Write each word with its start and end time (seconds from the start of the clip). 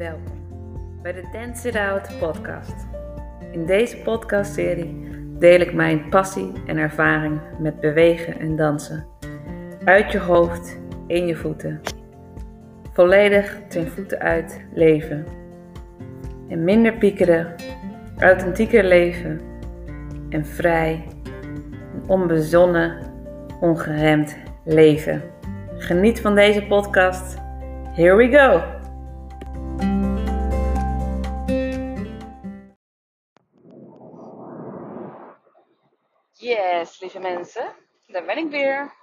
Welkom 0.00 1.00
bij 1.02 1.12
de 1.12 1.28
Dance 1.32 1.68
It 1.68 1.76
Out 1.76 2.18
podcast. 2.18 2.74
In 3.52 3.66
deze 3.66 3.96
podcastserie 3.96 5.08
deel 5.38 5.60
ik 5.60 5.72
mijn 5.72 6.08
passie 6.08 6.52
en 6.66 6.76
ervaring 6.76 7.40
met 7.58 7.80
bewegen 7.80 8.38
en 8.38 8.56
dansen. 8.56 9.06
Uit 9.84 10.12
je 10.12 10.18
hoofd, 10.18 10.78
in 11.06 11.26
je 11.26 11.36
voeten. 11.36 11.80
Volledig 12.92 13.58
ten 13.68 13.88
voeten 13.88 14.18
uit 14.18 14.60
leven. 14.74 15.26
En 16.48 16.64
minder 16.64 16.92
piekeren, 16.92 17.54
authentieker 18.18 18.84
leven. 18.84 19.40
En 20.28 20.46
vrij, 20.46 21.06
onbezonnen, 22.06 22.96
ongeremd 23.60 24.36
leven. 24.64 25.22
Geniet 25.78 26.20
van 26.20 26.34
deze 26.34 26.66
podcast. 26.66 27.38
Here 27.94 28.14
we 28.14 28.30
go! 28.30 28.79
Lieve 37.12 37.28
mensen, 37.28 37.76
daar 38.06 38.24
ben 38.24 38.38
ik 38.38 38.50
weer. 38.50 38.94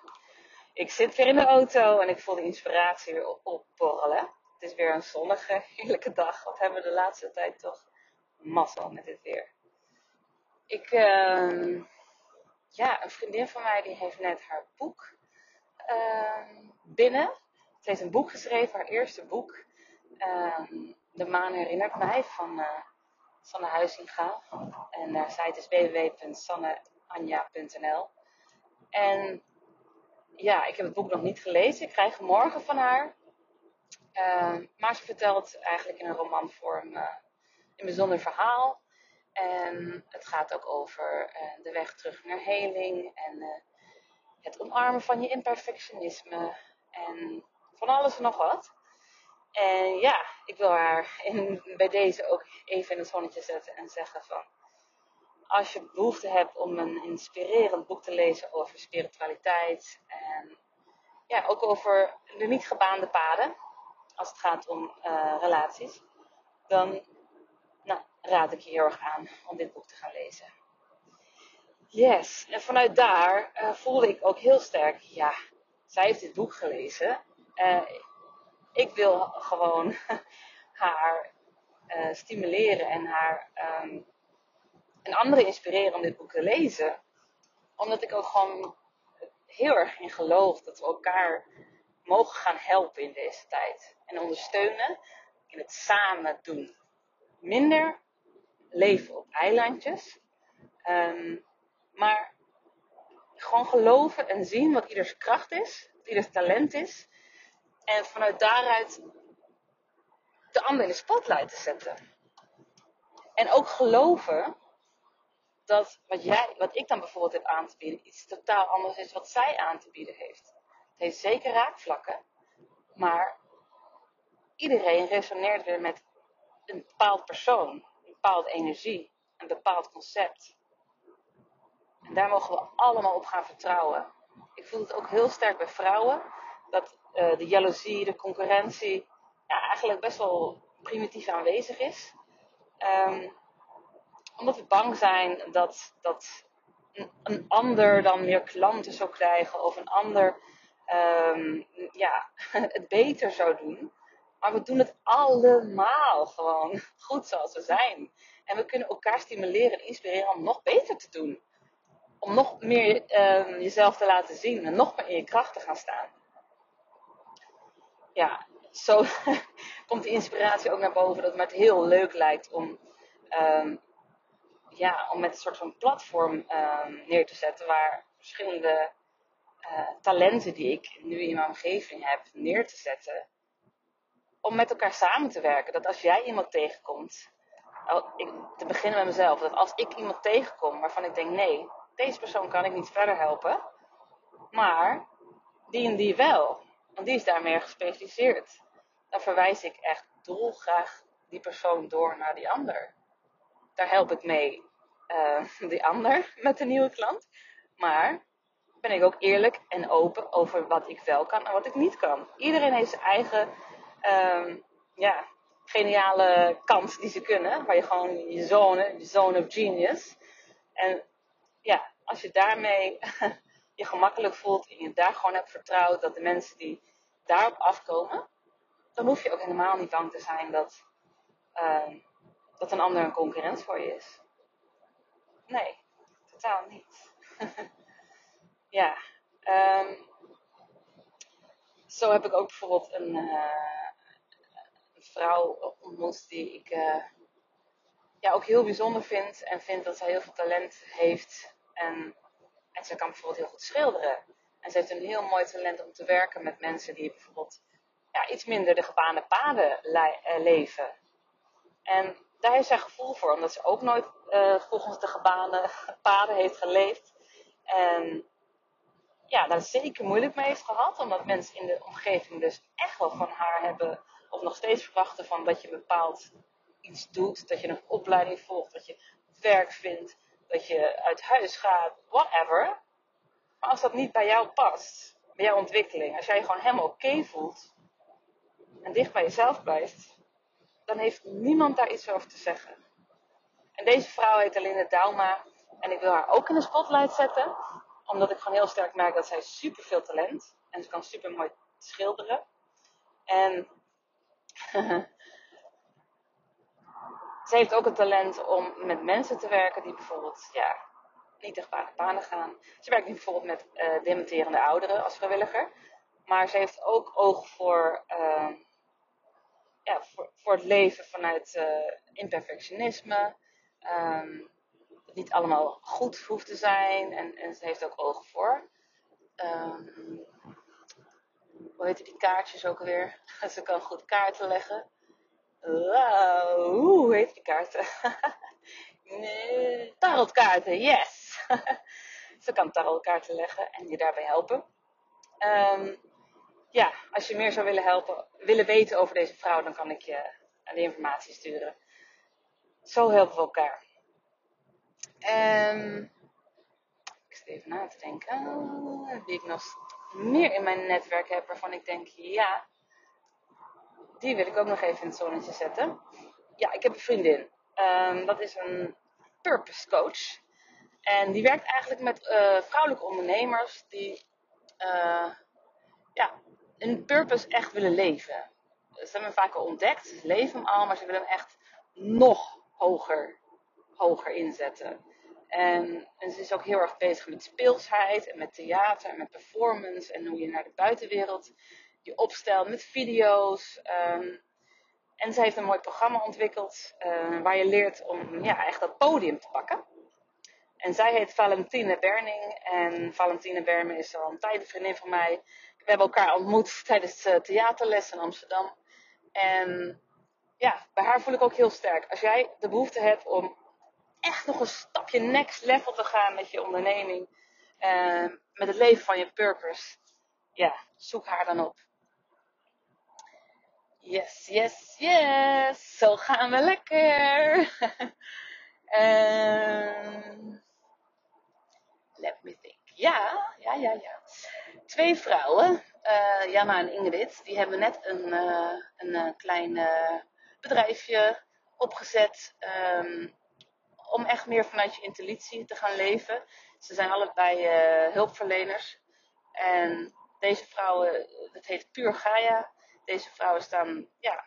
Ik 0.73 0.91
zit 0.91 1.15
weer 1.15 1.27
in 1.27 1.35
de 1.35 1.45
auto 1.45 1.99
en 1.99 2.09
ik 2.09 2.19
voel 2.19 2.35
de 2.35 2.43
inspiratie 2.43 3.13
weer 3.13 3.27
opborrelen. 3.43 4.29
Het 4.59 4.69
is 4.69 4.75
weer 4.75 4.93
een 4.93 5.03
zonnige, 5.03 5.63
heerlijke 5.75 6.11
dag. 6.11 6.43
Wat 6.43 6.59
hebben 6.59 6.81
we 6.81 6.87
de 6.87 6.93
laatste 6.93 7.31
tijd 7.31 7.59
toch 7.59 7.89
mazzel 8.37 8.89
met 8.89 9.05
dit 9.05 9.21
weer. 9.21 9.51
Ik, 10.67 10.91
uh, 10.91 11.83
ja, 12.67 13.03
een 13.03 13.09
vriendin 13.09 13.47
van 13.47 13.61
mij 13.61 13.81
die 13.81 13.95
heeft 13.95 14.19
net 14.19 14.41
haar 14.41 14.65
boek 14.77 15.13
uh, 15.89 16.47
binnen. 16.83 17.33
Ze 17.81 17.89
heeft 17.89 18.01
een 18.01 18.11
boek 18.11 18.31
geschreven, 18.31 18.79
haar 18.79 18.87
eerste 18.87 19.25
boek. 19.25 19.63
Ehm, 20.17 20.93
de 21.11 21.25
maan 21.25 21.53
herinnert 21.53 21.95
mij 21.95 22.23
van 22.23 22.59
uh, 22.59 22.81
Sanne 23.41 23.67
Huizinga. 23.67 24.41
En 24.89 25.15
haar 25.15 25.31
site 25.31 25.59
is 25.59 25.67
www.sanne 25.67 26.81
anja.nl. 27.07 28.09
En 28.89 29.43
ja, 30.35 30.65
ik 30.65 30.75
heb 30.75 30.85
het 30.85 30.95
boek 30.95 31.11
nog 31.11 31.21
niet 31.21 31.39
gelezen. 31.39 31.85
Ik 31.85 31.93
krijg 31.93 32.19
morgen 32.19 32.61
van 32.61 32.77
haar. 32.77 33.15
Uh, 34.13 34.57
maar 34.77 34.95
ze 34.95 35.03
vertelt 35.03 35.59
eigenlijk 35.59 35.99
in 35.99 36.05
een 36.05 36.15
romanvorm 36.15 36.93
uh, 36.93 37.15
een 37.75 37.85
bijzonder 37.85 38.19
verhaal. 38.19 38.81
En 39.33 40.05
het 40.09 40.27
gaat 40.27 40.53
ook 40.53 40.67
over 40.67 41.31
uh, 41.33 41.63
de 41.63 41.71
weg 41.71 41.95
terug 41.95 42.23
naar 42.23 42.39
heling 42.39 43.11
en 43.15 43.63
het 44.41 44.59
omarmen 44.59 45.01
van 45.01 45.21
je 45.21 45.27
imperfectionisme 45.27 46.55
en 46.91 47.43
van 47.73 47.87
alles 47.87 48.17
en 48.17 48.23
nog 48.23 48.37
wat. 48.37 48.71
En 49.51 49.97
ja, 49.99 50.25
ik 50.45 50.57
wil 50.57 50.69
haar 50.69 51.21
in, 51.23 51.61
bij 51.77 51.87
deze 51.87 52.27
ook 52.27 52.45
even 52.65 52.91
in 52.91 52.97
het 52.97 53.07
zonnetje 53.07 53.41
zetten 53.41 53.75
en 53.75 53.89
zeggen 53.89 54.23
van 54.23 54.45
als 55.47 55.73
je 55.73 55.89
behoefte 55.93 56.27
hebt 56.27 56.57
om 56.57 56.77
een 56.79 57.03
inspirerend 57.03 57.87
boek 57.87 58.03
te 58.03 58.11
lezen 58.11 58.53
over 58.53 58.79
spiritualiteit 58.79 60.01
en 60.07 60.57
ja, 61.27 61.45
ook 61.47 61.63
over 61.63 62.13
de 62.37 62.45
niet 62.45 62.67
gebaande 62.67 63.07
paden 63.07 63.55
als 64.15 64.29
het 64.29 64.39
gaat 64.39 64.67
om 64.67 64.93
uh, 65.05 65.35
relaties, 65.39 66.01
dan 66.67 67.01
nou, 67.83 67.99
raad 68.21 68.53
ik 68.53 68.59
je 68.59 68.69
heel 68.69 68.83
erg 68.83 68.99
aan 68.99 69.29
om 69.47 69.57
dit 69.57 69.73
boek 69.73 69.87
te 69.87 69.95
gaan 69.95 70.11
lezen. 70.11 70.47
Yes, 71.87 72.47
en 72.49 72.61
vanuit 72.61 72.95
daar 72.95 73.51
uh, 73.61 73.73
voelde 73.73 74.07
ik 74.07 74.25
ook 74.25 74.37
heel 74.37 74.59
sterk, 74.59 74.99
ja, 74.99 75.33
zij 75.85 76.05
heeft 76.05 76.19
dit 76.19 76.33
boek 76.33 76.53
gelezen. 76.53 77.21
Uh, 77.55 77.81
ik 78.73 78.95
wil 78.95 79.19
gewoon 79.19 79.95
haar 80.83 81.35
stimuleren 82.11 82.87
en 82.87 83.05
haar 83.05 83.51
um, 83.83 84.05
en 85.07 85.13
anderen 85.13 85.45
inspireren 85.45 85.93
om 85.93 86.01
dit 86.01 86.17
boek 86.17 86.31
te 86.31 86.41
lezen. 86.41 87.01
Omdat 87.75 88.03
ik 88.03 88.13
ook 88.13 88.25
gewoon 88.25 88.75
heel 89.45 89.75
erg 89.75 89.99
in 89.99 90.09
geloof 90.09 90.61
dat 90.61 90.79
we 90.79 90.85
elkaar 90.85 91.45
mogen 92.03 92.35
gaan 92.35 92.57
helpen 92.57 93.03
in 93.03 93.13
deze 93.13 93.47
tijd. 93.47 93.95
En 94.05 94.19
ondersteunen 94.19 94.99
in 95.47 95.57
het 95.57 95.71
samen 95.71 96.39
doen. 96.41 96.75
Minder 97.39 97.99
leven 98.69 99.17
op 99.17 99.27
eilandjes. 99.29 100.19
Um, 100.89 101.45
maar 101.91 102.33
gewoon 103.35 103.67
geloven 103.67 104.29
en 104.29 104.45
zien 104.45 104.73
wat 104.73 104.89
ieders 104.89 105.17
kracht 105.17 105.51
is. 105.51 105.89
Wat 105.97 106.07
ieders 106.07 106.31
talent 106.31 106.73
is. 106.73 107.07
En 107.83 108.05
vanuit 108.05 108.39
daaruit 108.39 109.01
de 110.51 110.63
ander 110.63 110.83
in 110.83 110.89
de 110.89 110.95
spotlight 110.95 111.49
te 111.49 111.61
zetten. 111.61 111.95
En 113.33 113.49
ook 113.49 113.67
geloven 113.67 114.57
dat 115.67 116.01
wat, 116.07 116.23
jij, 116.23 116.55
wat 116.57 116.75
ik 116.75 116.87
dan 116.87 116.99
bijvoorbeeld 116.99 117.33
heb 117.33 117.45
aan 117.45 117.67
te 117.67 117.77
bieden 117.77 118.07
iets 118.07 118.27
totaal 118.27 118.65
anders 118.65 118.97
is 118.97 119.13
wat 119.13 119.29
zij 119.29 119.57
aan 119.57 119.79
te 119.79 119.89
bieden 119.89 120.15
heeft. 120.15 120.45
Het 120.91 121.05
heeft 121.05 121.17
zeker 121.17 121.51
raakvlakken, 121.51 122.25
maar 122.93 123.39
iedereen 124.55 125.07
resoneert 125.07 125.63
weer 125.63 125.81
met 125.81 126.03
een 126.65 126.85
bepaald 126.87 127.25
persoon, 127.25 127.69
een 127.69 128.11
bepaalde 128.11 128.51
energie, 128.51 129.11
een 129.37 129.47
bepaald 129.47 129.91
concept. 129.91 130.57
En 132.01 132.13
daar 132.13 132.29
mogen 132.29 132.55
we 132.55 132.61
allemaal 132.75 133.15
op 133.15 133.25
gaan 133.25 133.45
vertrouwen. 133.45 134.13
Ik 134.53 134.67
voel 134.67 134.79
het 134.79 134.93
ook 134.93 135.09
heel 135.09 135.29
sterk 135.29 135.57
bij 135.57 135.67
vrouwen, 135.67 136.21
dat 136.69 136.97
uh, 137.13 137.37
de 137.37 137.47
jaloezie, 137.47 138.05
de 138.05 138.15
concurrentie, 138.15 139.07
ja, 139.47 139.61
eigenlijk 139.67 139.99
best 139.99 140.17
wel 140.17 140.63
primitief 140.81 141.27
aanwezig 141.27 141.79
is. 141.79 142.13
Um, 143.07 143.35
omdat 144.37 144.55
we 144.55 144.63
bang 144.63 144.97
zijn 144.97 145.41
dat, 145.51 145.95
dat 146.01 146.45
een, 147.23 147.45
ander 147.47 148.01
dan 148.01 148.25
meer 148.25 148.41
klanten 148.41 148.93
zou 148.93 149.09
krijgen 149.09 149.63
of 149.63 149.77
een 149.77 149.87
ander 149.87 150.37
um, 151.33 151.67
ja, 151.91 152.29
het 152.51 152.87
beter 152.87 153.31
zou 153.31 153.57
doen. 153.57 153.91
Maar 154.39 154.53
we 154.53 154.61
doen 154.61 154.77
het 154.77 154.95
allemaal 155.03 156.25
gewoon 156.25 156.81
goed 157.07 157.27
zoals 157.27 157.53
we 157.53 157.61
zijn. 157.61 158.11
En 158.45 158.55
we 158.55 158.65
kunnen 158.65 158.87
elkaar 158.87 159.19
stimuleren 159.19 159.79
en 159.79 159.87
inspireren 159.87 160.33
om 160.35 160.43
nog 160.43 160.63
beter 160.63 160.97
te 160.97 161.09
doen. 161.09 161.41
Om 162.19 162.33
nog 162.33 162.59
meer 162.59 162.95
um, 162.95 163.61
jezelf 163.61 163.97
te 163.97 164.05
laten 164.05 164.35
zien 164.35 164.65
en 164.65 164.75
nog 164.75 164.95
meer 164.95 165.07
in 165.07 165.15
je 165.15 165.23
kracht 165.23 165.53
te 165.53 165.59
gaan 165.59 165.75
staan. 165.75 166.09
Ja, 168.13 168.47
zo 168.71 169.03
komt 169.87 170.03
de 170.03 170.09
inspiratie 170.09 170.71
ook 170.71 170.79
naar 170.79 170.93
boven 170.93 171.23
dat 171.23 171.39
het 171.39 171.51
heel 171.51 171.85
leuk 171.85 172.13
lijkt 172.13 172.51
om 172.51 172.79
um, 173.41 173.81
ja, 174.77 175.09
om 175.11 175.19
met 175.19 175.31
een 175.31 175.37
soort 175.37 175.57
van 175.57 175.77
platform 175.77 176.33
um, 176.33 177.03
neer 177.07 177.25
te 177.25 177.35
zetten 177.35 177.67
waar 177.67 178.05
verschillende 178.17 178.91
uh, 179.61 179.89
talenten 180.01 180.53
die 180.53 180.71
ik 180.71 180.99
nu 181.03 181.19
in 181.19 181.35
mijn 181.35 181.47
omgeving 181.47 182.09
heb 182.09 182.21
neer 182.33 182.67
te 182.67 182.77
zetten. 182.77 183.27
Om 184.41 184.55
met 184.55 184.69
elkaar 184.69 184.93
samen 184.93 185.29
te 185.29 185.41
werken. 185.41 185.73
Dat 185.73 185.85
als 185.85 186.01
jij 186.01 186.23
iemand 186.23 186.51
tegenkomt, 186.51 187.29
te 188.57 188.65
beginnen 188.65 188.99
met 188.99 189.07
mezelf, 189.07 189.39
dat 189.39 189.53
als 189.53 189.73
ik 189.75 189.93
iemand 189.93 190.23
tegenkom 190.23 190.79
waarvan 190.79 191.03
ik 191.03 191.15
denk, 191.15 191.29
nee, 191.29 191.67
deze 191.95 192.19
persoon 192.19 192.49
kan 192.49 192.65
ik 192.65 192.73
niet 192.73 192.89
verder 192.89 193.17
helpen, 193.17 193.61
maar 194.51 195.07
die 195.69 195.87
en 195.87 195.95
die 195.95 196.15
wel, 196.15 196.61
want 196.93 197.07
die 197.07 197.15
is 197.15 197.23
daar 197.23 197.41
meer 197.41 197.61
gespecialiseerd. 197.61 198.61
Dan 199.09 199.21
verwijs 199.21 199.63
ik 199.63 199.75
echt 199.75 200.05
dolgraag 200.21 201.03
die 201.29 201.39
persoon 201.39 201.87
door 201.87 202.17
naar 202.17 202.35
die 202.35 202.49
ander. 202.49 202.93
Daar 203.73 203.89
help 203.89 204.11
ik 204.11 204.23
mee 204.23 204.63
uh, 205.07 205.69
die 205.69 205.85
ander 205.85 206.33
met 206.35 206.57
de 206.57 206.65
nieuwe 206.65 206.89
klant. 206.89 207.27
Maar 207.75 208.25
ben 208.81 208.91
ik 208.91 209.03
ook 209.03 209.15
eerlijk 209.19 209.59
en 209.67 209.89
open 209.89 210.33
over 210.33 210.67
wat 210.67 210.89
ik 210.89 210.99
wel 211.05 211.25
kan 211.25 211.45
en 211.45 211.51
wat 211.51 211.65
ik 211.65 211.75
niet 211.75 211.97
kan. 211.97 212.27
Iedereen 212.37 212.73
heeft 212.73 212.89
zijn 212.89 213.01
eigen 213.01 213.49
um, 214.09 214.63
ja, 214.95 215.25
geniale 215.65 216.61
kant 216.65 216.99
die 216.99 217.09
ze 217.09 217.21
kunnen. 217.21 217.65
Waar 217.65 217.75
je 217.75 217.81
gewoon 217.81 218.29
je 218.29 218.45
zone, 218.45 218.95
je 218.97 219.05
zone 219.05 219.39
of 219.39 219.53
genius. 219.53 220.15
En 220.73 221.03
ja, 221.61 221.91
als 222.03 222.21
je 222.21 222.31
daarmee 222.31 222.99
je 223.79 223.85
gemakkelijk 223.85 224.35
voelt 224.35 224.69
en 224.69 224.77
je 224.77 224.93
daar 224.93 225.13
gewoon 225.13 225.35
hebt 225.35 225.51
vertrouwd 225.51 226.01
dat 226.01 226.15
de 226.15 226.21
mensen 226.21 226.57
die 226.57 226.81
daarop 227.25 227.55
afkomen, 227.57 228.27
dan 228.93 229.05
hoef 229.05 229.23
je 229.23 229.31
ook 229.31 229.41
helemaal 229.41 229.77
niet 229.77 229.89
bang 229.89 230.11
te 230.11 230.19
zijn 230.19 230.51
dat, 230.51 230.83
uh, 231.61 231.95
dat 232.57 232.71
een 232.71 232.79
ander 232.79 233.03
een 233.03 233.11
concurrent 233.11 233.63
voor 233.63 233.79
je 233.79 233.95
is. 233.95 234.19
Nee, 235.47 235.77
totaal 236.29 236.65
niet. 236.67 237.11
ja, 238.79 238.97
um, 239.49 240.07
zo 241.87 242.11
heb 242.11 242.25
ik 242.25 242.33
ook 242.33 242.47
bijvoorbeeld 242.47 242.93
een, 242.93 243.15
een 243.15 245.03
vrouw 245.03 245.75
ontmoet 245.79 246.29
die 246.29 246.53
ik 246.53 246.69
uh, 246.69 247.03
ja, 248.19 248.31
ook 248.31 248.45
heel 248.45 248.63
bijzonder 248.63 249.03
vind. 249.03 249.43
En 249.43 249.61
vind 249.61 249.83
dat 249.83 249.97
zij 249.97 250.09
heel 250.09 250.21
veel 250.21 250.33
talent 250.33 250.75
heeft. 250.75 251.55
En, 251.73 252.15
en 252.71 252.85
zij 252.85 252.95
kan 252.95 253.09
bijvoorbeeld 253.09 253.39
heel 253.39 253.49
goed 253.49 253.61
schilderen. 253.61 254.23
En 254.59 254.71
ze 254.71 254.77
heeft 254.77 254.89
een 254.89 255.05
heel 255.05 255.21
mooi 255.21 255.45
talent 255.45 255.85
om 255.85 255.93
te 255.93 256.05
werken 256.05 256.43
met 256.43 256.59
mensen 256.59 256.95
die 256.95 257.09
bijvoorbeeld 257.09 257.61
ja, 258.11 258.29
iets 258.29 258.45
minder 258.45 258.75
de 258.75 258.83
gebaande 258.83 259.25
paden 259.27 259.83
eh, 259.83 260.39
leven. 260.39 260.95
En 261.83 262.17
daar 262.39 262.53
heeft 262.53 262.67
zij 262.67 262.77
gevoel 262.77 263.13
voor, 263.13 263.33
omdat 263.33 263.53
ze 263.53 263.63
ook 263.63 263.81
nooit 263.81 264.05
uh, 264.29 264.59
volgens 264.59 264.99
de 264.99 265.07
gebaande 265.07 265.69
paden 266.01 266.35
heeft 266.35 266.57
geleefd. 266.57 267.13
En 267.63 268.25
ja, 269.25 269.47
daar 269.47 269.61
zeker 269.61 270.05
moeilijk 270.05 270.35
mee 270.35 270.45
heeft 270.45 270.63
gehad, 270.63 270.99
omdat 270.99 271.25
mensen 271.25 271.55
in 271.55 271.65
de 271.67 271.83
omgeving 271.85 272.41
dus 272.41 272.63
echt 272.75 272.99
wel 272.99 273.09
van 273.09 273.29
haar 273.29 273.61
hebben, 273.61 273.99
of 274.29 274.41
nog 274.41 274.55
steeds 274.55 274.83
verwachten 274.83 275.25
van 275.25 275.45
dat 275.45 275.61
je 275.61 275.69
bepaald 275.69 276.31
iets 276.81 277.09
doet, 277.09 277.47
dat 277.47 277.61
je 277.61 277.67
een 277.67 277.81
opleiding 277.87 278.39
volgt, 278.39 278.73
dat 278.73 278.85
je 278.85 278.97
werk 279.41 279.71
vindt, 279.71 280.17
dat 280.47 280.67
je 280.67 281.01
uit 281.03 281.21
huis 281.21 281.57
gaat, 281.57 281.93
whatever. 282.09 282.81
Maar 283.59 283.69
als 283.69 283.81
dat 283.81 283.93
niet 283.93 284.11
bij 284.11 284.25
jou 284.25 284.47
past, 284.47 285.19
bij 285.35 285.45
jouw 285.45 285.57
ontwikkeling, 285.57 286.17
als 286.17 286.25
jij 286.25 286.35
je 286.35 286.41
gewoon 286.41 286.61
helemaal 286.61 286.85
oké 286.85 287.23
voelt 287.23 287.73
en 288.83 288.93
dicht 288.93 289.13
bij 289.13 289.23
jezelf 289.23 289.63
blijft, 289.63 290.16
dan 290.87 290.97
heeft 290.97 291.23
niemand 291.23 291.77
daar 291.77 291.91
iets 291.91 292.09
over 292.09 292.29
te 292.29 292.37
zeggen. 292.37 292.85
En 293.71 293.85
deze 293.85 294.09
vrouw 294.09 294.37
heet 294.37 294.57
Aline 294.57 294.87
Dauma 294.89 295.43
en 295.79 295.91
ik 295.91 295.99
wil 295.99 296.11
haar 296.11 296.29
ook 296.29 296.49
in 296.49 296.55
de 296.55 296.61
spotlight 296.61 297.13
zetten, 297.13 297.55
omdat 298.05 298.31
ik 298.31 298.37
gewoon 298.37 298.57
heel 298.57 298.67
sterk 298.67 298.95
merk 298.95 299.15
dat 299.15 299.27
zij 299.27 299.41
super 299.41 299.83
veel 299.83 300.01
talent 300.01 300.55
en 300.69 300.83
ze 300.83 300.89
kan 300.89 301.03
super 301.03 301.31
mooi 301.31 301.51
schilderen. 301.77 302.43
En 303.25 303.67
ze 307.49 307.55
heeft 307.55 307.73
ook 307.73 307.85
het 307.85 307.95
talent 307.95 308.45
om 308.45 308.73
met 308.85 309.03
mensen 309.03 309.37
te 309.37 309.47
werken 309.47 309.83
die 309.83 309.93
bijvoorbeeld 309.93 310.49
ja, 310.51 310.75
niet 311.39 311.53
tegen 311.53 311.89
banen 311.95 312.23
gaan. 312.23 312.57
Ze 312.79 312.89
werkt 312.89 313.07
nu 313.07 313.13
bijvoorbeeld 313.13 313.45
met 313.45 313.67
uh, 313.73 314.03
dementerende 314.03 314.61
ouderen 314.61 315.03
als 315.03 315.17
vrijwilliger. 315.17 315.71
Maar 316.25 316.47
ze 316.47 316.57
heeft 316.57 316.83
ook 316.83 317.11
oog 317.15 317.47
voor, 317.47 318.03
uh, 318.09 318.49
ja, 319.87 320.03
voor, 320.03 320.29
voor, 320.33 320.53
het 320.53 320.63
leven 320.63 321.05
vanuit 321.05 321.55
uh, 321.55 321.91
imperfectionisme. 322.13 323.35
Um, 323.99 324.51
dat 325.05 325.15
niet 325.15 325.31
allemaal 325.31 325.77
goed 325.81 326.17
hoeft 326.19 326.45
te 326.45 326.55
zijn. 326.55 327.13
En, 327.13 327.35
en 327.35 327.55
ze 327.55 327.65
heeft 327.65 327.85
ook 327.85 328.01
oog 328.01 328.27
voor. 328.27 328.69
Um, 329.35 330.25
hoe 331.75 331.85
heet 331.85 332.05
die 332.05 332.17
kaartjes 332.17 332.65
ook 332.65 332.79
alweer? 332.79 333.19
ze 333.55 333.61
kan 333.61 333.81
goed 333.81 334.05
kaarten 334.05 334.47
leggen. 334.47 334.89
Wow, 335.59 336.79
hoe 336.79 337.15
heet 337.15 337.33
die 337.33 337.43
kaarten? 337.43 337.85
nee, 339.19 339.95
tarotkaarten, 339.97 340.79
yes! 340.79 341.39
Ze 342.45 342.51
kan 342.53 342.71
tarotkaarten 342.71 343.35
leggen 343.35 343.69
en 343.71 343.87
je 343.87 343.97
daarbij 343.97 344.23
helpen. 344.23 344.63
Um, 345.39 345.97
ja, 346.77 346.93
als 347.11 347.27
je 347.27 347.35
meer 347.35 347.51
zou 347.51 347.65
willen 347.65 347.83
helpen, 347.83 348.25
willen 348.37 348.65
weten 348.65 348.99
over 348.99 349.15
deze 349.15 349.35
vrouw, 349.35 349.61
dan 349.61 349.73
kan 349.73 349.91
ik 349.91 350.01
je 350.01 350.33
de 350.63 350.81
informatie 350.81 351.33
sturen. 351.33 351.75
Zo 352.83 353.09
helpen 353.09 353.35
we 353.35 353.41
elkaar. 353.41 353.83
Um, 355.73 356.11
ik 357.27 357.35
zit 357.35 357.47
even 357.47 357.69
na 357.69 357.87
te 357.87 357.97
denken. 357.97 359.25
Wie 359.25 359.35
ik 359.35 359.45
nog 359.45 359.63
meer 360.13 360.53
in 360.53 360.63
mijn 360.63 360.87
netwerk 360.87 361.29
heb 361.29 361.47
waarvan 361.47 361.73
ik 361.73 361.85
denk, 361.85 362.07
ja, 362.07 362.67
die 364.19 364.35
wil 364.35 364.47
ik 364.47 364.57
ook 364.57 364.67
nog 364.67 364.81
even 364.81 365.01
in 365.01 365.07
het 365.07 365.17
zonnetje 365.17 365.53
zetten. 365.53 365.99
Ja, 366.55 366.71
ik 366.71 366.83
heb 366.83 366.93
een 366.93 366.99
vriendin. 366.99 367.51
Um, 367.75 368.25
dat 368.25 368.39
is 368.39 368.55
een 368.55 368.95
purpose 369.41 369.89
coach. 369.89 370.45
En 371.01 371.31
die 371.31 371.43
werkt 371.43 371.65
eigenlijk 371.65 372.01
met 372.01 372.21
uh, 372.21 372.61
vrouwelijke 372.61 373.05
ondernemers 373.05 373.85
die 373.87 374.25
uh, 374.79 375.31
ja, 376.13 376.41
hun 376.77 377.05
purpose 377.05 377.47
echt 377.47 377.71
willen 377.71 377.93
leven. 377.93 378.49
Ze 378.93 379.03
hebben 379.03 379.21
hem 379.21 379.31
vaak 379.31 379.57
ontdekt, 379.57 380.07
ze 380.07 380.27
leven 380.27 380.59
hem 380.59 380.67
al, 380.67 380.85
maar 380.85 380.97
ze 380.97 381.05
willen 381.05 381.21
hem 381.21 381.29
echt 381.29 381.57
nog 381.93 382.59
hoger, 382.71 383.39
hoger 383.95 384.31
inzetten. 384.31 385.05
En, 385.47 386.07
ze 386.19 386.39
is 386.39 386.53
ook 386.53 386.63
heel 386.63 386.79
erg 386.79 386.97
bezig 386.97 387.27
met 387.27 387.43
speelsheid 387.43 388.31
en 388.31 388.37
met 388.37 388.53
theater 388.53 389.09
en 389.09 389.17
met 389.17 389.31
performance 389.31 390.13
en 390.13 390.25
hoe 390.25 390.39
je 390.39 390.49
naar 390.49 390.63
de 390.63 390.71
buitenwereld 390.75 391.51
je 392.01 392.17
opstelt 392.17 392.69
met 392.69 392.83
video's. 392.83 393.81
Um, 394.13 394.45
en 395.15 395.33
ze 395.33 395.41
heeft 395.41 395.57
een 395.57 395.63
mooi 395.63 395.79
programma 395.79 396.23
ontwikkeld 396.25 396.95
uh, 397.05 397.41
waar 397.41 397.57
je 397.57 397.65
leert 397.65 398.05
om 398.05 398.43
ja, 398.43 398.65
echt 398.65 398.79
dat 398.79 398.97
podium 398.97 399.39
te 399.39 399.47
pakken. 399.51 399.85
En 400.77 400.93
zij 400.93 401.13
heet 401.13 401.33
Valentine 401.33 401.99
Berning. 401.99 402.59
En 402.63 403.13
Valentine 403.13 403.63
Bermen 403.63 403.97
is 403.97 404.15
al 404.15 404.31
een 404.31 404.39
tijd 404.39 404.61
een 404.61 404.67
vriendin 404.67 404.95
van 404.95 405.09
mij. 405.09 405.41
We 405.87 405.93
hebben 405.93 406.13
elkaar 406.13 406.35
ontmoet 406.35 406.85
tijdens 406.85 407.25
uh, 407.25 407.35
theaterles 407.35 408.11
in 408.11 408.19
Amsterdam. 408.19 408.75
En 409.31 410.01
ja, 410.57 410.87
bij 410.93 411.03
haar 411.03 411.21
voel 411.21 411.33
ik 411.33 411.41
ook 411.41 411.53
heel 411.53 411.69
sterk. 411.69 412.05
Als 412.09 412.19
jij 412.19 412.55
de 412.59 412.69
behoefte 412.69 412.99
hebt 412.99 413.25
om 413.25 413.57
echt 414.19 414.45
nog 414.45 414.59
een 414.59 414.67
stapje 414.67 415.19
next 415.19 415.65
level 415.65 415.93
te 415.93 416.03
gaan 416.03 416.33
met 416.35 416.51
je 416.51 416.63
onderneming. 416.63 417.27
Uh, 417.79 418.25
met 418.53 418.67
het 418.67 418.75
leven 418.75 419.03
van 419.03 419.19
je 419.19 419.31
purpose. 419.31 419.97
Ja, 420.53 420.75
zoek 420.95 421.25
haar 421.25 421.45
dan 421.45 421.65
op. 421.65 421.75
Yes, 423.99 424.47
yes, 424.47 424.95
yes. 424.97 425.97
Zo 425.97 426.15
gaan 426.15 426.51
we 426.51 426.59
lekker. 426.59 427.57
um, 428.99 430.63
let 432.25 432.37
me 432.41 432.57
think. 432.61 432.77
Ja, 432.93 433.53
ja, 433.59 433.73
ja, 433.73 433.91
ja. 433.91 434.21
Twee 434.87 435.15
vrouwen, 435.15 435.83
uh, 436.03 436.51
Jana 436.51 436.79
en 436.79 436.93
Ingrid, 436.93 437.41
die 437.43 437.57
hebben 437.57 437.79
net 437.79 437.99
een, 438.01 438.27
uh, 438.27 438.71
een 438.97 439.09
uh, 439.09 439.29
klein 439.37 439.79
bedrijfje 440.59 441.43
opgezet. 441.77 442.55
Um, 442.95 443.35
om 444.11 444.25
echt 444.25 444.45
meer 444.45 444.65
vanuit 444.65 444.95
je 444.95 445.01
intuïtie 445.01 445.65
te 445.65 445.75
gaan 445.75 445.95
leven. 445.95 446.43
Ze 446.79 446.93
zijn 446.93 447.11
allebei 447.11 447.67
hulpverleners. 448.11 448.99
En 449.51 450.13
deze 450.39 450.65
vrouwen, 450.65 451.27
dat 451.51 451.65
heet 451.65 451.91
Puur 451.91 452.13
Gaia 452.13 452.71
deze 453.05 453.29
vrouwen 453.29 453.61
staan 453.61 454.07
ja, 454.19 454.45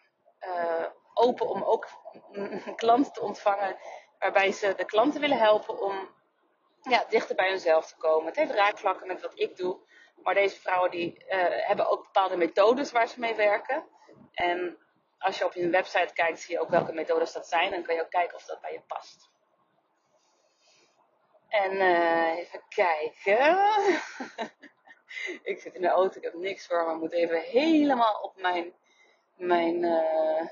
open 1.15 1.49
om 1.49 1.63
ook 1.63 1.89
klanten 2.77 3.13
te 3.13 3.21
ontvangen. 3.21 3.77
Waarbij 4.19 4.53
ze 4.53 4.75
de 4.75 4.85
klanten 4.85 5.21
willen 5.21 5.39
helpen 5.39 5.81
om 5.81 6.15
ja, 6.83 7.05
dichter 7.09 7.37
bij 7.37 7.49
hunzelf 7.49 7.87
te 7.87 7.97
komen. 7.97 8.27
Het 8.27 8.37
heeft 8.37 8.53
raakvlakken 8.53 9.07
met 9.07 9.21
wat 9.21 9.33
ik 9.35 9.57
doe. 9.57 9.79
Maar 10.23 10.35
deze 10.35 10.61
vrouwen 10.61 10.91
die, 10.91 11.25
uh, 11.25 11.67
hebben 11.67 11.91
ook 11.91 12.03
bepaalde 12.03 12.37
methodes 12.37 12.93
waar 12.93 13.09
ze 13.09 13.21
mee 13.21 13.35
werken. 13.35 13.85
En 14.35 14.79
als 15.19 15.39
je 15.39 15.45
op 15.45 15.55
hun 15.55 15.71
website 15.71 16.13
kijkt, 16.13 16.41
zie 16.41 16.55
je 16.55 16.61
ook 16.61 16.71
welke 16.71 16.93
methodes 16.93 17.33
dat 17.33 17.49
zijn. 17.49 17.71
Dan 17.71 17.83
kan 17.83 17.95
je 17.95 18.03
ook 18.03 18.11
kijken 18.11 18.37
of 18.37 18.45
dat 18.45 18.61
bij 18.61 18.73
je 18.73 18.81
past. 18.81 19.29
En 21.49 21.73
uh, 21.73 22.39
even 22.39 22.63
kijken. 22.69 23.67
ik 25.51 25.61
zit 25.61 25.75
in 25.75 25.81
de 25.81 25.89
auto, 25.89 26.17
ik 26.17 26.25
heb 26.25 26.35
niks 26.35 26.67
voor, 26.67 26.85
maar 26.85 26.97
moet 26.97 27.13
even 27.13 27.41
helemaal 27.41 28.21
op 28.21 28.41
mijn, 28.41 28.75
mijn 29.37 29.83
uh, 29.83 30.47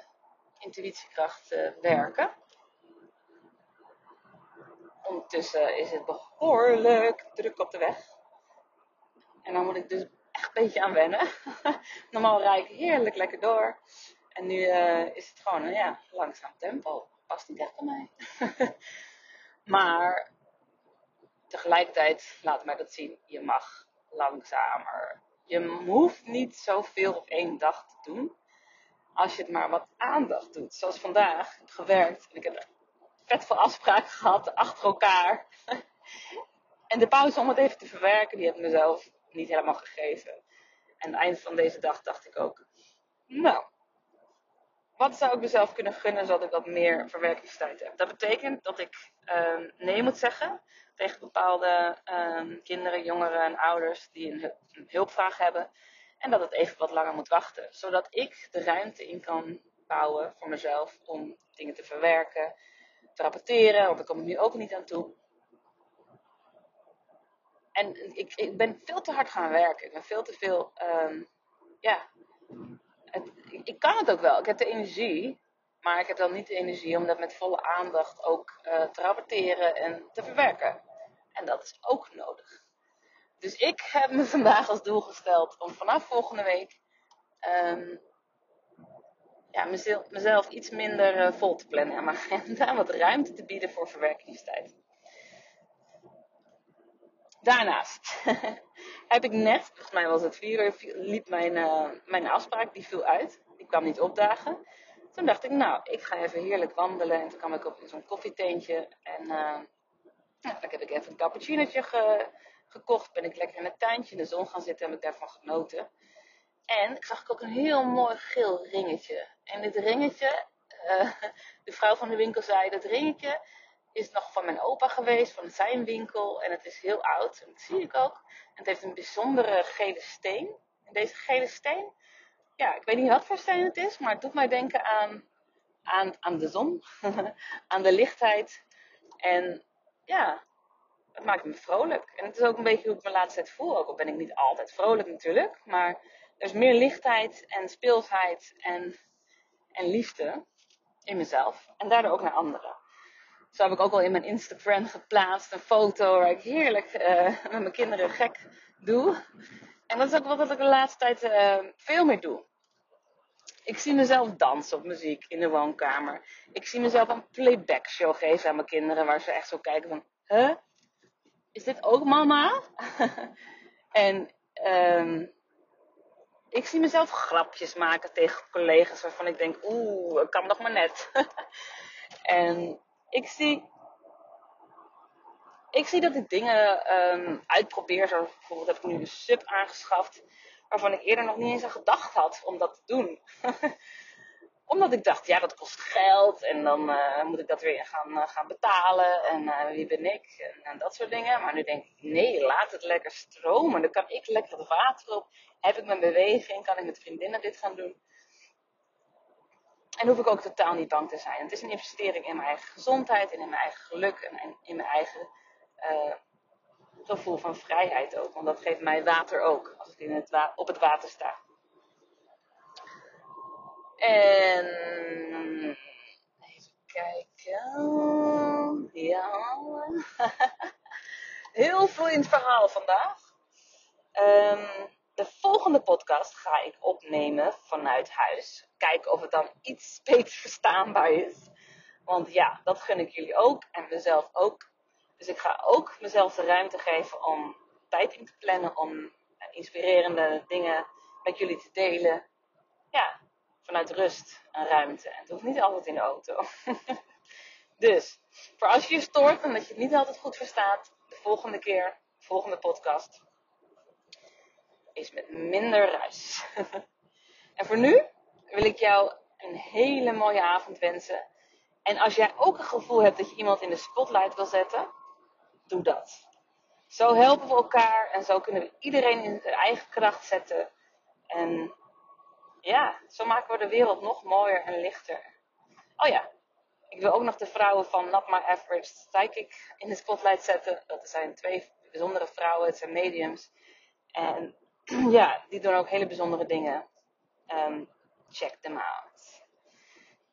intuïtiekracht 0.58 1.54
werken. 1.80 2.35
Ondertussen 5.09 5.79
is 5.79 5.91
het 5.91 6.05
behoorlijk 6.05 7.25
druk 7.35 7.59
op 7.59 7.71
de 7.71 7.79
weg. 7.79 7.99
En 9.43 9.53
dan 9.53 9.65
moet 9.65 9.77
ik 9.77 9.88
dus 9.88 10.07
echt 10.31 10.57
een 10.57 10.62
beetje 10.62 10.83
aan 10.83 10.93
wennen. 10.93 11.29
Normaal 12.11 12.41
rijd 12.41 12.65
ik 12.65 12.77
heerlijk 12.77 13.17
lekker 13.17 13.41
door. 13.41 13.79
En 14.29 14.47
nu 14.47 14.57
uh, 14.57 15.17
is 15.17 15.29
het 15.29 15.41
gewoon 15.41 15.62
een 15.62 15.73
ja, 15.73 16.00
langzaam 16.11 16.53
tempo. 16.59 17.09
Past 17.27 17.49
niet 17.49 17.59
echt 17.59 17.77
bij 17.77 17.85
mij. 17.85 18.11
maar 19.75 20.31
tegelijkertijd, 21.47 22.38
laat 22.43 22.65
mij 22.65 22.77
dat 22.77 22.93
zien, 22.93 23.19
je 23.25 23.41
mag 23.41 23.87
langzamer. 24.11 25.21
Je 25.45 25.67
hoeft 25.67 26.27
niet 26.27 26.57
zoveel 26.57 27.12
op 27.12 27.29
één 27.29 27.59
dag 27.59 27.87
te 27.87 28.11
doen. 28.11 28.37
Als 29.15 29.37
je 29.37 29.43
het 29.43 29.50
maar 29.50 29.71
wat 29.71 29.87
aandacht 29.97 30.55
doet. 30.55 30.75
Zoals 30.75 31.00
vandaag. 31.00 31.53
Ik 31.53 31.59
heb 31.59 31.69
gewerkt. 31.69 32.29
En 32.31 32.37
ik 32.37 32.43
heb 32.43 32.67
vet 33.28 33.44
veel 33.44 33.58
afspraken 33.58 34.11
gehad 34.11 34.54
achter 34.54 34.85
elkaar. 34.85 35.47
en 36.87 36.99
de 36.99 37.08
pauze 37.08 37.40
om 37.40 37.49
het 37.49 37.58
even 37.58 37.78
te 37.78 37.87
verwerken, 37.87 38.38
die 38.38 38.47
heb 38.47 38.56
ik 38.56 38.62
mezelf 38.62 39.11
niet 39.30 39.49
helemaal 39.49 39.75
gegeven. 39.75 40.32
En 40.32 41.06
aan 41.06 41.12
het 41.12 41.20
eind 41.23 41.40
van 41.40 41.56
deze 41.56 41.80
dag 41.80 42.02
dacht 42.02 42.26
ik 42.26 42.38
ook. 42.38 42.66
Nou, 43.26 43.64
wat 44.97 45.16
zou 45.16 45.35
ik 45.35 45.40
mezelf 45.40 45.73
kunnen 45.73 45.92
gunnen 45.92 46.26
zodat 46.26 46.44
ik 46.44 46.50
wat 46.50 46.66
meer 46.66 47.08
verwerkingstijd 47.08 47.80
heb? 47.80 47.97
Dat 47.97 48.08
betekent 48.08 48.64
dat 48.64 48.78
ik 48.78 49.11
uh, 49.26 49.70
nee 49.76 50.02
moet 50.02 50.18
zeggen 50.18 50.61
tegen 50.94 51.20
bepaalde 51.20 51.97
um, 52.12 52.62
kinderen, 52.62 53.04
jongeren 53.04 53.44
en 53.44 53.56
ouders 53.56 54.08
die 54.12 54.32
een, 54.32 54.52
hulpvraag 54.87 55.38
hebben. 55.38 55.70
En 56.18 56.30
dat 56.30 56.40
het 56.40 56.52
even 56.52 56.78
wat 56.78 56.90
langer 56.90 57.14
moet 57.14 57.28
wachten. 57.28 57.66
Zodat 57.70 58.06
ik 58.11 58.49
de 58.50 58.62
ruimte 58.62 59.08
in 59.08 59.20
kan 59.20 59.61
bouwen 59.87 60.35
voor 60.38 60.49
mezelf 60.49 60.99
om 61.04 61.37
dingen 61.50 61.75
te 61.75 61.85
verwerken, 61.85 62.54
te 63.14 63.23
rapporteren, 63.23 63.85
want 63.85 63.97
daar 63.97 64.07
kom 64.07 64.19
ik 64.19 64.25
nu 64.25 64.38
ook 64.38 64.55
niet 64.55 64.75
aan 64.75 64.85
toe. 64.85 65.14
En 67.73 68.17
ik, 68.17 68.33
ik 68.35 68.57
ben 68.57 68.81
veel 68.85 69.00
te 69.00 69.12
hard 69.12 69.31
gaan 69.31 69.50
werken. 69.50 69.87
Ik 69.87 69.93
ben 69.93 70.05
veel 70.05 70.23
te 70.23 70.33
veel, 70.33 70.73
um, 70.83 71.28
ja, 71.81 72.11
ik, 73.11 73.61
ik 73.64 73.78
kan 73.78 73.97
het 73.97 74.11
ook 74.11 74.21
wel. 74.21 74.38
Ik 74.38 74.47
heb 74.47 74.59
de 74.59 74.64
energie. 74.64 75.40
Maar 75.81 76.00
ik 76.00 76.07
heb 76.07 76.17
dan 76.17 76.33
niet 76.33 76.47
de 76.47 76.55
energie 76.55 76.97
om 76.97 77.07
dat 77.07 77.19
met 77.19 77.35
volle 77.35 77.62
aandacht 77.62 78.25
ook 78.25 78.61
uh, 78.62 78.83
te 78.83 79.02
rapporteren 79.02 79.75
en 79.75 80.09
te 80.12 80.23
verwerken. 80.23 80.83
En 81.33 81.45
dat 81.45 81.62
is 81.62 81.78
ook 81.81 82.14
nodig. 82.14 82.62
Dus 83.38 83.55
ik 83.55 83.81
heb 83.93 84.11
me 84.11 84.25
vandaag 84.37 84.69
als 84.69 84.83
doel 84.83 85.00
gesteld 85.00 85.59
om 85.59 85.73
vanaf 85.73 86.05
volgende 86.05 86.43
week 86.43 86.81
um, 87.64 88.00
ja, 89.59 89.65
mezelf, 90.11 90.49
iets 90.49 90.71
minder 90.71 91.17
uh, 91.17 91.33
vol 91.33 91.55
te 91.55 91.67
plannen 91.67 91.97
aan 91.97 92.05
mijn 92.05 92.17
agenda. 92.17 92.75
Wat 92.85 92.91
ruimte 92.91 93.33
te 93.33 93.45
bieden 93.45 93.71
voor 93.71 93.88
verwerkingstijd. 93.88 94.77
Daarnaast 97.41 98.23
heb 99.15 99.25
ik 99.25 99.33
net, 99.33 99.65
volgens 99.65 99.91
mij 99.91 100.09
was 100.09 100.23
het 100.23 100.37
vier 100.37 100.65
uur, 100.65 100.75
liep 100.95 101.29
mijn, 101.29 101.57
uh, 101.57 101.88
mijn 102.05 102.29
afspraak, 102.29 102.75
die 102.75 102.87
viel 102.87 103.05
uit. 103.05 103.43
Die 103.57 103.67
kwam 103.67 103.85
niet 103.85 104.00
opdagen. 104.00 104.67
Toen 105.12 105.27
dacht 105.27 105.45
ik, 105.45 105.50
nou, 105.50 105.81
ik 105.83 106.03
ga 106.03 106.17
even 106.17 106.43
heerlijk 106.43 106.75
wandelen. 106.75 107.21
En 107.21 107.29
toen 107.29 107.38
kwam 107.38 107.55
ik 107.55 107.67
op 107.67 107.81
zo'n 107.85 108.05
koffietentje. 108.05 108.88
En 109.03 109.23
uh, 109.23 109.59
dan 110.41 110.57
heb 110.61 110.73
ik 110.73 110.91
even 110.91 111.11
een 111.11 111.17
cappuccinootje 111.17 111.83
ge, 111.83 112.27
gekocht. 112.69 113.12
Ben 113.12 113.25
ik 113.25 113.37
lekker 113.37 113.59
in 113.59 113.65
het 113.65 113.79
tuintje 113.79 114.17
in 114.17 114.23
de 114.23 114.29
zon 114.29 114.49
gaan 114.49 114.62
zitten. 114.62 114.87
Heb 114.87 114.97
ik 114.97 115.03
daarvan 115.03 115.29
genoten. 115.29 115.91
En 116.68 116.96
ik 116.96 117.04
zag 117.04 117.30
ook 117.30 117.40
een 117.40 117.52
heel 117.52 117.84
mooi 117.84 118.16
geel 118.16 118.66
ringetje. 118.66 119.26
En 119.44 119.62
dit 119.62 119.76
ringetje, 119.76 120.46
uh, 120.88 121.12
de 121.64 121.72
vrouw 121.72 121.96
van 121.96 122.08
de 122.08 122.16
winkel 122.16 122.42
zei, 122.42 122.70
dat 122.70 122.84
ringetje 122.84 123.40
is 123.92 124.10
nog 124.10 124.32
van 124.32 124.44
mijn 124.44 124.60
opa 124.60 124.88
geweest, 124.88 125.32
van 125.32 125.50
zijn 125.50 125.84
winkel. 125.84 126.42
En 126.42 126.50
het 126.50 126.64
is 126.64 126.80
heel 126.80 127.02
oud, 127.02 127.40
en 127.40 127.52
dat 127.52 127.60
zie 127.60 127.80
ik 127.80 127.96
ook. 127.96 128.12
En 128.14 128.54
het 128.54 128.66
heeft 128.66 128.82
een 128.82 128.94
bijzondere 128.94 129.62
gele 129.64 130.00
steen. 130.00 130.56
En 130.84 130.92
deze 130.92 131.14
gele 131.14 131.46
steen, 131.46 131.92
ja, 132.56 132.75
ik 132.75 132.84
weet 132.84 132.96
niet 132.96 133.08
wat 133.08 133.25
voor 133.25 133.38
steen 133.38 133.64
het 133.64 133.76
is, 133.76 133.98
maar 133.98 134.12
het 134.12 134.20
doet 134.20 134.34
mij 134.34 134.48
denken 134.48 134.84
aan, 134.84 135.25
aan, 135.82 136.14
aan 136.20 136.38
de 136.38 136.48
zon, 136.48 136.82
aan 137.72 137.82
de 137.82 137.92
lichtheid. 137.92 138.64
En 139.16 139.64
ja, 140.04 140.42
het 141.12 141.25
maakt 141.25 141.44
me 141.44 141.54
vrolijk. 141.54 142.12
En 142.16 142.26
het 142.26 142.38
is 142.38 142.42
ook 142.44 142.56
een 142.56 142.64
beetje 142.64 142.88
hoe 142.88 142.96
ik 142.96 143.04
me 143.04 143.10
laatst 143.10 143.34
tijd 143.34 143.50
voel. 143.50 143.78
Ook 143.78 143.88
al 143.88 143.94
ben 143.94 144.08
ik 144.08 144.16
niet 144.16 144.34
altijd 144.34 144.72
vrolijk 144.72 145.08
natuurlijk, 145.08 145.60
maar 145.64 146.00
is 146.38 146.52
meer 146.52 146.75
lichtheid 146.75 147.45
en 147.47 147.68
speelsheid 147.68 148.54
en, 148.59 148.99
en 149.71 149.87
liefde 149.90 150.47
in 151.04 151.16
mezelf. 151.16 151.68
En 151.76 151.88
daardoor 151.88 152.12
ook 152.12 152.23
naar 152.23 152.33
anderen. 152.33 152.76
Zo 153.50 153.62
heb 153.62 153.73
ik 153.73 153.80
ook 153.80 153.92
al 153.92 154.00
in 154.00 154.12
mijn 154.12 154.25
Instagram 154.25 154.87
geplaatst 154.87 155.52
een 155.52 155.59
foto 155.59 156.18
waar 156.18 156.30
ik 156.30 156.40
heerlijk 156.40 156.95
uh, 156.95 157.42
met 157.42 157.61
mijn 157.61 157.73
kinderen 157.73 158.11
gek 158.11 158.47
doe. 158.78 159.16
En 159.87 159.99
dat 159.99 160.12
is 160.12 160.18
ook 160.18 160.26
wat 160.26 160.50
ik 160.50 160.59
de 160.59 160.64
laatste 160.64 160.99
tijd 160.99 161.23
uh, 161.23 161.71
veel 161.76 162.04
meer 162.04 162.21
doe. 162.21 162.45
Ik 163.64 163.78
zie 163.78 163.95
mezelf 163.95 164.30
dansen 164.30 164.78
op 164.78 164.85
muziek 164.85 165.25
in 165.28 165.40
de 165.40 165.49
woonkamer. 165.49 166.45
Ik 166.52 166.66
zie 166.66 166.80
mezelf 166.80 167.09
een 167.09 167.28
playback 167.28 167.88
show 167.88 168.16
geven 168.16 168.49
aan 168.49 168.54
mijn 168.54 168.66
kinderen 168.66 169.07
waar 169.07 169.21
ze 169.21 169.33
echt 169.33 169.49
zo 169.49 169.59
kijken 169.59 169.88
van, 169.88 170.04
huh? 170.26 170.54
Is 171.52 171.64
dit 171.64 171.83
ook 171.85 172.04
mama? 172.04 172.62
en 173.90 174.30
um, 174.66 175.33
ik 176.59 176.67
zie 176.67 176.81
mezelf 176.81 177.11
grapjes 177.11 177.75
maken 177.75 178.12
tegen 178.12 178.43
collega's 178.50 179.03
waarvan 179.03 179.27
ik 179.27 179.38
denk, 179.38 179.57
oeh, 179.62 180.29
kan 180.29 180.47
nog 180.47 180.59
maar 180.59 180.73
net. 180.73 181.11
en 182.23 182.81
ik 183.09 183.27
zie, 183.29 183.65
ik 185.71 185.87
zie 185.87 186.00
dat 186.00 186.15
ik 186.15 186.29
dingen 186.29 186.95
um, 186.95 187.43
uitprobeer. 187.47 188.09
Zo 188.09 188.23
bijvoorbeeld 188.23 188.69
heb 188.69 188.77
ik 188.77 188.83
nu 188.83 188.95
een 188.95 189.07
sub 189.07 189.43
aangeschaft. 189.45 190.23
Waarvan 190.69 190.93
ik 190.93 191.03
eerder 191.03 191.25
nog 191.25 191.37
niet 191.37 191.53
eens 191.53 191.65
aan 191.65 191.71
gedacht 191.71 192.15
had 192.15 192.43
om 192.45 192.59
dat 192.59 192.75
te 192.75 192.83
doen. 192.95 193.19
Omdat 194.68 194.92
ik 194.92 195.04
dacht, 195.04 195.26
ja, 195.26 195.38
dat 195.38 195.54
kost 195.54 195.80
geld. 195.80 196.42
En 196.42 196.64
dan 196.64 196.90
uh, 196.90 197.25
moet 197.25 197.38
ik 197.38 197.46
dat 197.46 197.60
weer 197.60 197.87
gaan, 197.87 198.10
uh, 198.10 198.28
gaan 198.28 198.46
betalen. 198.46 199.22
En 199.22 199.42
uh, 199.42 199.66
wie 199.66 199.87
ben 199.87 200.04
ik? 200.04 200.52
En, 200.62 200.78
dat 200.78 200.94
soort 200.94 201.10
dingen. 201.10 201.40
Maar 201.40 201.54
nu 201.54 201.62
denk 201.62 201.84
ik, 201.84 202.02
nee, 202.02 202.40
laat 202.40 202.72
het 202.72 202.82
lekker 202.82 203.10
stromen. 203.10 203.82
Dan 203.82 203.90
kan 203.90 204.04
ik 204.08 204.26
lekker 204.26 204.58
het 204.58 204.68
water 204.68 205.16
op. 205.16 205.26
Heb 205.60 205.76
ik 205.76 205.84
mijn 205.84 206.00
beweging? 206.00 206.64
Kan 206.64 206.78
ik 206.78 206.84
met 206.84 206.98
vriendinnen 206.98 207.40
dit 207.40 207.56
gaan 207.56 207.76
doen? 207.76 208.02
En 209.98 210.08
hoef 210.08 210.18
ik 210.18 210.26
ook 210.26 210.40
totaal 210.40 210.75
niet 210.75 210.88
bang 210.88 211.08
te 211.08 211.18
zijn. 211.18 211.42
Het 211.42 211.52
is 211.52 211.62
een 211.62 211.70
investering 211.70 212.26
in 212.26 212.37
mijn 212.37 212.48
eigen 212.48 212.68
gezondheid 212.72 213.32
en 213.32 213.40
in 213.40 213.48
mijn 213.48 213.62
eigen 213.62 213.80
geluk 213.80 214.18
en 214.20 214.56
in 214.62 214.76
mijn 214.76 214.88
eigen 214.88 215.28
gevoel 217.02 217.37
van 217.37 217.56
vrijheid 217.56 218.16
ook. 218.16 218.34
Want 218.34 218.46
dat 218.46 218.60
geeft 218.60 218.80
mij 218.80 219.04
water 219.04 219.40
ook, 219.40 219.75
als 219.78 219.92
ik 219.92 219.98
in 219.98 220.14
het 220.14 220.52
op 220.54 220.66
het 220.66 220.78
water 220.78 221.08
sta. 221.08 221.46
En 223.99 224.67
even 226.40 226.73
kijken. 226.87 228.90
Ja. 228.93 229.57
Heel 231.52 231.88
het 231.88 232.28
verhaal 232.28 232.69
vandaag. 232.69 233.21
Um, 234.21 234.69
de 235.14 235.25
volgende 235.25 235.81
podcast 235.81 236.35
ga 236.35 236.62
ik 236.62 236.76
opnemen 236.81 237.55
vanuit 237.61 238.11
huis. 238.11 238.67
Kijken 238.76 239.12
of 239.12 239.21
het 239.21 239.31
dan 239.31 239.50
iets 239.62 240.00
beter 240.05 240.33
verstaanbaar 240.33 241.11
is. 241.11 241.37
Want 242.05 242.33
ja, 242.33 242.61
dat 242.64 242.81
gun 242.81 242.99
ik 242.99 243.11
jullie 243.11 243.37
ook 243.37 243.62
en 243.71 243.87
mezelf 243.90 244.28
ook. 244.33 244.71
Dus 245.17 245.28
ik 245.28 245.38
ga 245.38 245.62
ook 245.67 245.97
mezelf 246.00 246.35
de 246.35 246.45
ruimte 246.45 246.78
geven 246.78 247.26
om 247.26 247.57
tijd 247.88 248.12
in 248.12 248.26
te 248.26 248.37
plannen 248.38 248.76
om 248.76 249.12
inspirerende 249.50 250.45
dingen 250.49 250.87
met 251.23 251.38
jullie 251.38 251.59
te 251.59 251.71
delen. 251.73 252.27
Vanuit 253.68 253.90
rust 253.90 254.42
en 254.50 254.66
ruimte. 254.66 255.08
En 255.08 255.20
het 255.20 255.28
hoeft 255.28 255.42
niet 255.42 255.60
altijd 255.60 255.87
in 255.87 255.94
de 255.94 256.00
auto. 256.00 256.42
dus, 257.87 258.20
voor 258.56 258.68
als 258.68 258.87
je 258.87 258.94
je 258.94 259.00
stoort 259.00 259.42
en 259.42 259.52
dat 259.52 259.62
je 259.62 259.68
het 259.68 259.82
niet 259.82 259.94
altijd 259.94 260.18
goed 260.18 260.37
verstaat, 260.37 260.92
de 261.08 261.14
volgende 261.14 261.58
keer, 261.58 261.98
de 262.18 262.25
volgende 262.25 262.58
podcast, 262.58 263.22
is 264.92 265.10
met 265.10 265.30
minder 265.30 265.90
ruis. 265.90 266.44
en 267.58 267.66
voor 267.66 267.78
nu 267.78 268.02
wil 268.50 268.64
ik 268.64 268.78
jou 268.78 269.12
een 269.37 269.54
hele 269.54 270.12
mooie 270.12 270.42
avond 270.42 270.78
wensen. 270.78 271.26
En 271.82 271.98
als 271.98 272.14
jij 272.14 272.32
ook 272.37 272.58
een 272.58 272.64
gevoel 272.64 273.02
hebt 273.02 273.16
dat 273.16 273.30
je 273.30 273.37
iemand 273.37 273.60
in 273.60 273.70
de 273.70 273.76
spotlight 273.76 274.34
wil 274.34 274.46
zetten, 274.46 274.90
doe 275.66 275.82
dat. 275.82 276.26
Zo 276.87 277.14
helpen 277.14 277.48
we 277.48 277.54
elkaar 277.54 278.10
en 278.10 278.25
zo 278.25 278.40
kunnen 278.40 278.62
we 278.62 278.72
iedereen 278.78 279.25
in 279.25 279.40
zijn 279.40 279.54
eigen 279.54 279.88
kracht 279.88 280.25
zetten. 280.25 280.70
En 281.26 281.75
ja, 282.61 283.00
zo 283.09 283.25
maken 283.25 283.53
we 283.53 283.65
de 283.65 283.69
wereld 283.69 284.00
nog 284.00 284.23
mooier 284.23 284.62
en 284.65 284.81
lichter. 284.81 285.37
Oh 285.97 286.09
ja, 286.09 286.31
ik 286.88 287.00
wil 287.00 287.12
ook 287.12 287.23
nog 287.23 287.37
de 287.37 287.47
vrouwen 287.47 287.85
van 287.85 288.11
Not 288.11 288.29
My 288.29 288.37
Average 288.37 288.93
Psychic 289.11 289.75
in 289.77 289.88
de 289.88 289.95
spotlight 289.95 290.43
zetten. 290.43 290.83
Dat 290.87 291.09
zijn 291.09 291.35
twee 291.35 291.71
bijzondere 291.91 292.27
vrouwen, 292.27 292.67
het 292.67 292.77
zijn 292.77 292.93
mediums. 292.93 293.50
En 294.11 294.57
ja, 295.19 295.45
die 295.49 295.61
doen 295.61 295.75
ook 295.75 295.88
hele 295.88 296.07
bijzondere 296.07 296.47
dingen. 296.47 296.88
Um, 297.47 297.88
check 298.31 298.57
them 298.61 298.77
out. 298.77 299.43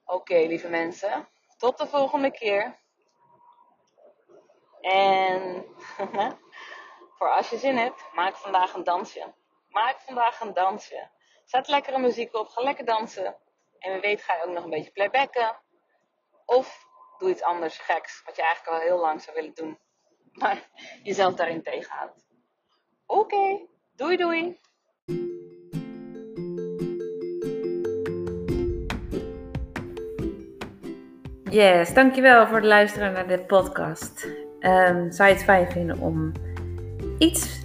Oké, 0.05 0.35
lieve 0.35 0.69
mensen. 0.69 1.27
Tot 1.57 1.77
de 1.77 1.87
volgende 1.87 2.31
keer. 2.31 2.79
En 4.81 5.65
voor 7.17 7.31
als 7.31 7.49
je 7.49 7.57
zin 7.57 7.77
hebt, 7.77 8.13
maak 8.13 8.35
vandaag 8.35 8.73
een 8.73 8.83
dansje. 8.83 9.33
Maak 9.69 9.99
vandaag 9.99 10.39
een 10.39 10.53
dansje. 10.53 11.09
Zet 11.45 11.67
lekkere 11.67 11.99
muziek 11.99 12.35
op, 12.35 12.47
ga 12.47 12.61
lekker 12.61 12.85
dansen. 12.85 13.35
En 13.79 13.91
wie 13.91 14.01
weet 14.01 14.23
ga 14.23 14.35
je 14.35 14.43
ook 14.43 14.53
nog 14.53 14.63
een 14.63 14.69
beetje 14.69 14.91
playbacken. 14.91 15.55
Of 16.45 16.85
doe 17.17 17.29
iets 17.29 17.41
anders 17.41 17.77
geks, 17.77 18.23
wat 18.25 18.35
je 18.35 18.41
eigenlijk 18.41 18.75
al 18.77 18.87
heel 18.87 18.99
lang 18.99 19.21
zou 19.21 19.35
willen 19.35 19.53
doen. 19.53 19.79
Maar 20.35 20.69
jezelf 21.03 21.33
daarin 21.33 21.63
tegenhoudt. 21.63 22.25
Oké. 23.05 23.67
Doei 23.95 24.17
doei! 24.17 24.59
Yes, 31.49 31.93
dankjewel 31.93 32.47
voor 32.47 32.55
het 32.55 32.65
luisteren 32.65 33.13
naar 33.13 33.27
de 33.27 33.39
podcast. 33.39 34.25
Um, 34.59 35.11
zou 35.11 35.29
je 35.29 35.35
het 35.35 35.43
fijn 35.43 35.71
vinden 35.71 35.99
om 35.99 36.31
iets 37.17 37.61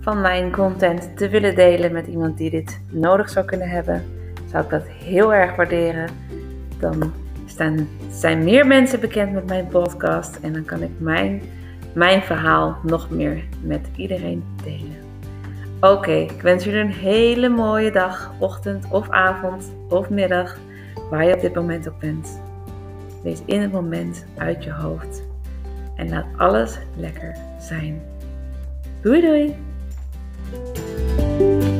van 0.00 0.20
mijn 0.20 0.52
content 0.52 1.16
te 1.16 1.28
willen 1.28 1.54
delen 1.54 1.92
met 1.92 2.06
iemand 2.06 2.38
die 2.38 2.50
dit 2.50 2.80
nodig 2.90 3.28
zou 3.28 3.46
kunnen 3.46 3.68
hebben? 3.68 4.04
Zou 4.50 4.64
ik 4.64 4.70
dat 4.70 4.86
heel 4.86 5.34
erg 5.34 5.56
waarderen. 5.56 6.08
Dan 6.78 7.12
staan, 7.46 7.88
zijn 8.10 8.44
meer 8.44 8.66
mensen 8.66 9.00
bekend 9.00 9.32
met 9.32 9.46
mijn 9.46 9.66
podcast 9.66 10.38
en 10.42 10.52
dan 10.52 10.64
kan 10.64 10.82
ik 10.82 10.90
mijn, 10.98 11.42
mijn 11.94 12.22
verhaal 12.22 12.76
nog 12.82 13.10
meer 13.10 13.44
met 13.62 13.88
iedereen 13.96 14.44
delen. 14.64 15.08
Oké, 15.80 16.12
ik 16.12 16.42
wens 16.42 16.64
jullie 16.64 16.80
een 16.80 16.92
hele 16.92 17.48
mooie 17.48 17.90
dag, 17.90 18.32
ochtend 18.38 18.86
of 18.90 19.10
avond 19.10 19.72
of 19.88 20.10
middag, 20.10 20.56
waar 21.10 21.24
je 21.24 21.34
op 21.34 21.40
dit 21.40 21.54
moment 21.54 21.88
ook 21.88 21.98
bent. 21.98 22.40
Wees 23.22 23.42
in 23.44 23.60
het 23.60 23.72
moment 23.72 24.26
uit 24.36 24.64
je 24.64 24.72
hoofd 24.72 25.22
en 25.96 26.08
laat 26.08 26.26
alles 26.36 26.78
lekker 26.96 27.36
zijn. 27.58 28.02
Doei 29.02 29.20
doei! 29.20 29.69
Música 30.50 31.79